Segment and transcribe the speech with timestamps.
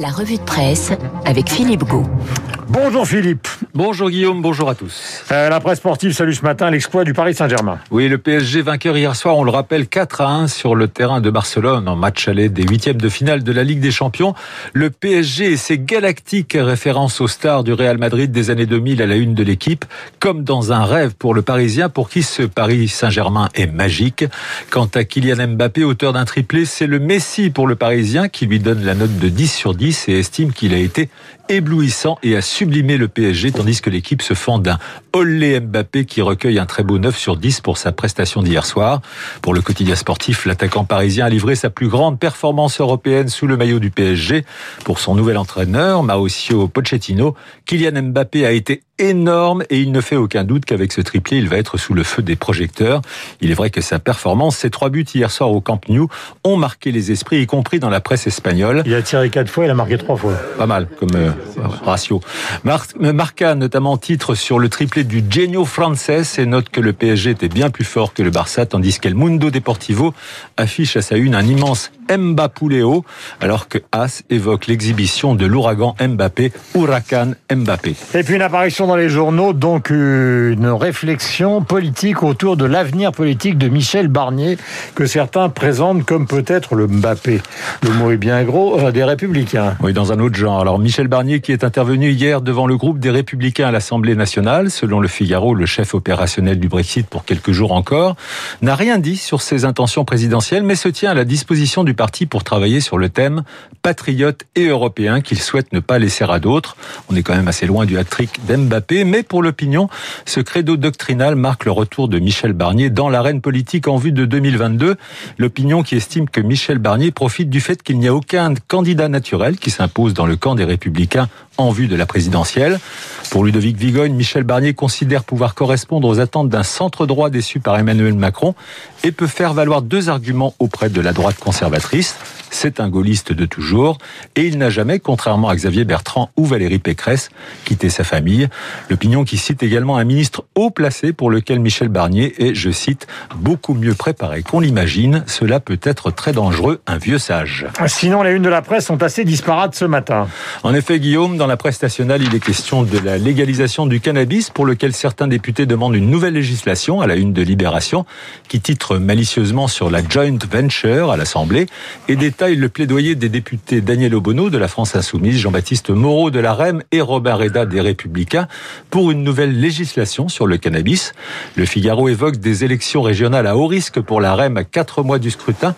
[0.00, 0.90] La revue de presse
[1.24, 2.02] avec Philippe Gau.
[2.70, 3.48] Bonjour Philippe.
[3.72, 5.24] Bonjour Guillaume, bonjour à tous.
[5.32, 7.78] Euh, la presse sportive salue ce matin l'exploit du Paris Saint-Germain.
[7.90, 11.22] Oui, le PSG vainqueur hier soir, on le rappelle, 4 à 1 sur le terrain
[11.22, 14.34] de Barcelone en match aller des huitièmes de finale de la Ligue des Champions.
[14.74, 19.06] Le PSG et ses galactiques références aux stars du Real Madrid des années 2000 à
[19.06, 19.86] la une de l'équipe,
[20.20, 24.26] comme dans un rêve pour le Parisien, pour qui ce Paris Saint-Germain est magique.
[24.68, 28.58] Quant à Kylian Mbappé, auteur d'un triplé, c'est le Messi pour le Parisien qui lui
[28.58, 31.08] donne la note de 10 sur 10 et estime qu'il a été
[31.48, 34.80] éblouissant et a sublimé le PSG, tandis que l'équipe se fend d'un
[35.12, 39.00] Olé Mbappé qui recueille un très beau 9 sur 10 pour sa prestation d'hier soir.
[39.42, 43.56] Pour le quotidien sportif, l'attaquant parisien a livré sa plus grande performance européenne sous le
[43.56, 44.44] maillot du PSG.
[44.82, 50.16] Pour son nouvel entraîneur, Mauricio Pochettino, Kylian Mbappé a été énorme et il ne fait
[50.16, 53.00] aucun doute qu'avec ce triplé, il va être sous le feu des projecteurs.
[53.40, 56.08] Il est vrai que sa performance, ses trois buts hier soir au Camp Nou,
[56.44, 58.82] ont marqué les esprits, y compris dans la presse espagnole.
[58.86, 60.34] Il a tiré quatre fois, il a marqué trois fois.
[60.56, 61.30] Pas mal comme euh,
[61.84, 62.20] ratio.
[62.64, 67.30] Mar Marca notamment titre sur le triplé du Genio Frances et note que le PSG
[67.30, 70.14] était bien plus fort que le Barça, tandis qu'El Mundo Deportivo
[70.56, 73.04] affiche à sa une un immense Mbappouléo,
[73.40, 77.94] alors que As évoque l'exhibition de l'ouragan Mbappé, Huracan Mbappé.
[78.14, 83.58] Et puis une apparition dans les journaux, donc une réflexion politique autour de l'avenir politique
[83.58, 84.58] de Michel Barnier,
[84.94, 87.40] que certains présentent comme peut-être le Mbappé.
[87.82, 89.76] Le mot est bien gros, euh, des Républicains.
[89.82, 90.60] Oui, dans un autre genre.
[90.60, 94.70] Alors Michel Barnier qui est intervenu hier devant le groupe des Républicains à l'Assemblée nationale,
[94.70, 98.16] selon le Figaro, le chef opérationnel du Brexit pour quelques jours encore,
[98.62, 102.24] n'a rien dit sur ses intentions présidentielles, mais se tient à la disposition du parti
[102.24, 103.42] pour travailler sur le thème
[103.82, 106.76] patriote et européen qu'il souhaite ne pas laisser à d'autres.
[107.10, 109.88] On est quand même assez loin du hat-trick d'Mbappé, mais pour l'opinion,
[110.24, 114.24] ce credo doctrinal marque le retour de Michel Barnier dans l'arène politique en vue de
[114.24, 114.96] 2022.
[115.38, 119.58] L'opinion qui estime que Michel Barnier profite du fait qu'il n'y a aucun candidat naturel
[119.58, 122.78] qui s'impose dans le camp des républicains en vue de la présidentielle.
[123.30, 127.78] Pour Ludovic Vigogne, Michel Barnier considère pouvoir correspondre aux attentes d'un centre droit déçu par
[127.78, 128.54] Emmanuel Macron
[129.04, 132.16] et peut faire valoir deux arguments auprès de la droite conservatrice.
[132.50, 133.98] C'est un gaulliste de toujours
[134.34, 137.30] et il n'a jamais, contrairement à Xavier Bertrand ou Valérie Pécresse,
[137.64, 138.48] quitté sa famille.
[138.88, 143.06] L'opinion qui cite également un ministre haut placé pour lequel Michel Barnier est, je cite,
[143.36, 145.24] beaucoup mieux préparé qu'on l'imagine.
[145.26, 147.66] Cela peut être très dangereux, un vieux sage.
[147.86, 150.28] Sinon, les unes de la presse sont assez disparates ce matin.
[150.62, 154.50] En effet, Guillaume, dans la presse nationale, il est question de la légalisation du cannabis
[154.50, 158.06] pour lequel certains députés demandent une nouvelle législation à la une de Libération
[158.48, 161.66] qui titre malicieusement sur la joint venture à l'Assemblée
[162.06, 166.38] et détaille le plaidoyer des députés Daniel Obono de la France Insoumise, Jean-Baptiste Moreau de
[166.38, 168.46] la REM et Robert Reda des Républicains
[168.90, 171.12] pour une nouvelle législation sur le cannabis.
[171.56, 175.18] Le Figaro évoque des élections régionales à haut risque pour la REM à quatre mois
[175.18, 175.74] du scrutin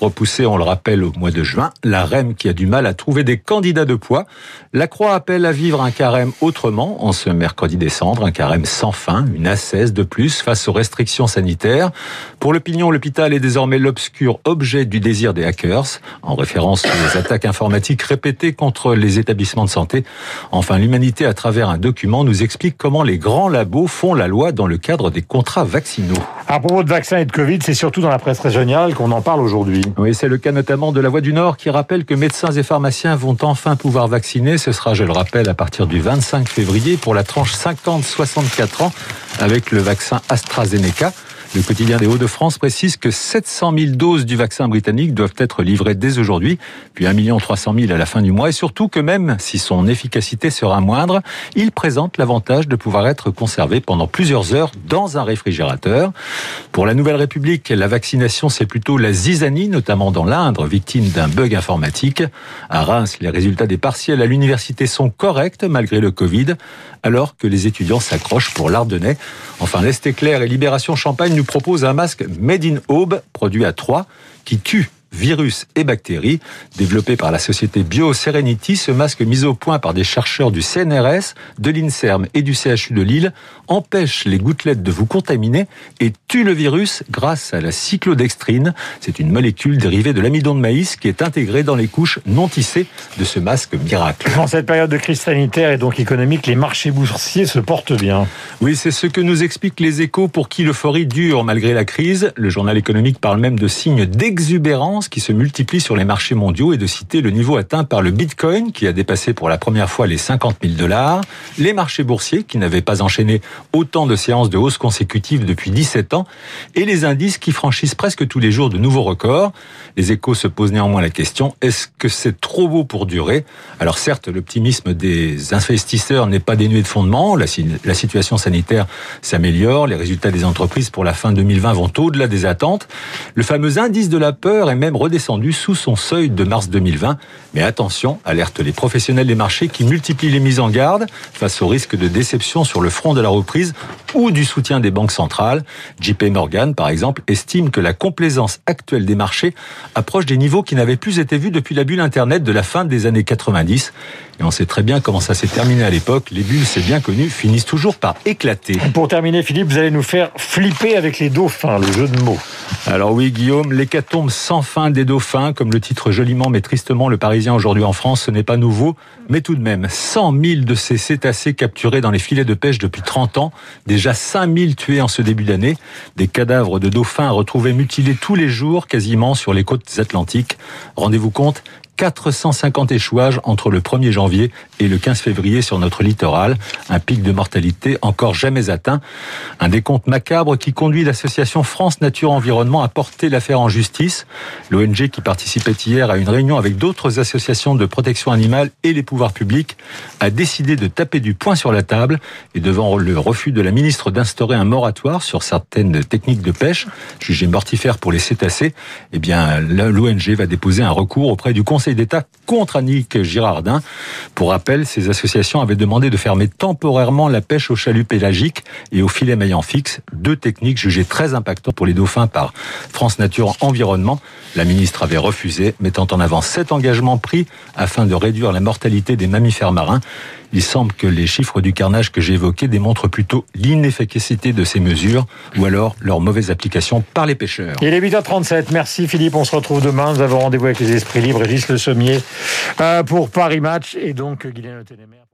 [0.00, 1.70] repoussée, on le rappelle, au mois de juin.
[1.84, 4.26] La REM qui a du mal à trouver des candidats de poids.
[4.72, 8.92] La Croix appelle à vivre un carême autrement en ce mercredi décembre, un carême sans
[8.92, 11.90] fin, une ascèse de plus face aux restrictions sanitaires.
[12.38, 17.44] Pour l'opinion, l'hôpital est désormais l'obscur objet du désir des hackers, en référence aux attaques
[17.44, 20.04] informatiques répétées contre les établissements de santé.
[20.52, 24.52] Enfin, l'humanité, à travers un document, nous explique comment les grands labos font la loi
[24.52, 26.22] dans le cadre des contrats vaccinaux.
[26.52, 29.20] À propos de vaccins et de Covid, c'est surtout dans la presse régionale qu'on en
[29.20, 29.84] parle aujourd'hui.
[29.96, 32.64] Oui, c'est le cas notamment de la Voix du Nord qui rappelle que médecins et
[32.64, 34.58] pharmaciens vont enfin pouvoir vacciner.
[34.58, 38.92] Ce sera, je le rappelle, à partir du 25 février pour la tranche 50-64 ans
[39.38, 41.12] avec le vaccin AstraZeneca.
[41.52, 45.96] Le quotidien des Hauts-de-France précise que 700 000 doses du vaccin britannique doivent être livrées
[45.96, 46.60] dès aujourd'hui,
[46.94, 49.88] puis 1 300 000 à la fin du mois, et surtout que même si son
[49.88, 51.22] efficacité sera moindre,
[51.56, 56.12] il présente l'avantage de pouvoir être conservé pendant plusieurs heures dans un réfrigérateur.
[56.70, 61.26] Pour la Nouvelle République, la vaccination, c'est plutôt la zizanie, notamment dans l'Indre, victime d'un
[61.26, 62.22] bug informatique.
[62.68, 66.54] À Reims, les résultats des partiels à l'université sont corrects malgré le Covid,
[67.02, 69.16] alors que les étudiants s'accrochent pour l'Ardennais.
[69.58, 74.06] Enfin, l'Est éclair et Libération Champagne propose un masque Made in Aube, produit à Troyes,
[74.44, 76.40] qui tue virus et bactéries.
[76.76, 81.34] Développé par la société BioSerenity, ce masque mis au point par des chercheurs du CNRS,
[81.58, 83.32] de l'INSERM et du CHU de Lille
[83.68, 85.66] empêche les gouttelettes de vous contaminer
[86.00, 88.74] et tue le virus grâce à la cyclodextrine.
[89.00, 92.48] C'est une molécule dérivée de l'amidon de maïs qui est intégrée dans les couches non
[92.48, 92.86] tissées
[93.18, 94.30] de ce masque miracle.
[94.38, 98.26] En cette période de crise sanitaire et donc économique, les marchés boursiers se portent bien.
[98.60, 102.32] Oui, c'est ce que nous expliquent les échos pour qui l'euphorie dure malgré la crise.
[102.36, 106.72] Le journal économique parle même de signes d'exubérance qui se multiplie sur les marchés mondiaux
[106.72, 109.90] et de citer le niveau atteint par le Bitcoin qui a dépassé pour la première
[109.90, 111.20] fois les 50 000 dollars,
[111.58, 113.40] les marchés boursiers qui n'avaient pas enchaîné
[113.72, 116.26] autant de séances de hausse consécutives depuis 17 ans
[116.74, 119.52] et les indices qui franchissent presque tous les jours de nouveaux records.
[119.96, 123.44] Les échos se posent néanmoins la question, est-ce que c'est trop beau pour durer?
[123.78, 127.46] Alors certes, l'optimisme des investisseurs n'est pas dénué de fondement, la,
[127.84, 128.86] la situation sanitaire
[129.22, 132.88] s'améliore, les résultats des entreprises pour la fin 2020 vont au-delà des attentes.
[133.34, 137.18] Le fameux indice de la peur est même redescendu sous son seuil de mars 2020.
[137.54, 141.68] Mais attention, alerte les professionnels des marchés qui multiplient les mises en garde face au
[141.68, 143.74] risque de déception sur le front de la reprise
[144.14, 145.64] ou du soutien des banques centrales.
[146.00, 149.54] JP Morgan, par exemple, estime que la complaisance actuelle des marchés
[149.94, 152.84] approche des niveaux qui n'avaient plus été vus depuis la bulle Internet de la fin
[152.84, 153.92] des années 90.
[154.40, 156.30] Et on sait très bien comment ça s'est terminé à l'époque.
[156.30, 158.78] Les bulles, c'est bien connu, finissent toujours par éclater.
[158.94, 162.38] Pour terminer, Philippe, vous allez nous faire flipper avec les dauphins, le jeu de mots.
[162.86, 167.18] Alors oui, Guillaume, l'hécatombe sans fin des dauphins, comme le titre joliment mais tristement le
[167.18, 168.96] Parisien aujourd'hui en France, ce n'est pas nouveau,
[169.28, 172.78] mais tout de même, 100 000 de ces cétacés capturés dans les filets de pêche
[172.78, 173.52] depuis 30 ans,
[173.86, 175.76] déjà 5 000 tués en ce début d'année,
[176.16, 180.56] des cadavres de dauphins retrouvés mutilés tous les jours quasiment sur les côtes atlantiques.
[180.96, 181.62] Rendez-vous compte,
[182.00, 186.56] 450 échouages entre le 1er janvier et le 15 février sur notre littoral.
[186.88, 189.02] Un pic de mortalité encore jamais atteint.
[189.58, 194.26] Un décompte macabre qui conduit l'association France Nature Environnement à porter l'affaire en justice.
[194.70, 199.02] L'ONG qui participait hier à une réunion avec d'autres associations de protection animale et les
[199.02, 199.76] pouvoirs publics
[200.20, 202.18] a décidé de taper du poing sur la table
[202.54, 206.86] et devant le refus de la ministre d'instaurer un moratoire sur certaines techniques de pêche
[207.20, 208.72] jugées mortifères pour les cétacés,
[209.12, 213.82] eh bien l'ONG va déposer un recours auprès du Conseil d'État contre Annick Girardin.
[214.34, 219.02] Pour rappel, ces associations avaient demandé de fermer temporairement la pêche au chalut pélagique et
[219.02, 222.52] au filet maillant fixe, deux techniques jugées très impactantes pour les dauphins par
[222.90, 224.20] France Nature Environnement.
[224.56, 227.46] La ministre avait refusé, mettant en avant cet engagement pris
[227.76, 230.00] afin de réduire la mortalité des mammifères marins.
[230.52, 234.80] Il semble que les chiffres du carnage que j'ai évoqués démontrent plutôt l'inefficacité de ces
[234.80, 235.26] mesures
[235.58, 237.76] ou alors leur mauvaise application par les pêcheurs.
[237.82, 238.66] Il est 8h37.
[238.72, 239.34] Merci Philippe.
[239.34, 240.12] On se retrouve demain.
[240.12, 241.40] Nous avons rendez-vous avec les esprits libres.
[241.40, 242.18] Régis Le Sommier
[242.80, 245.29] euh, pour Paris Match et donc Guylaine Ténémer.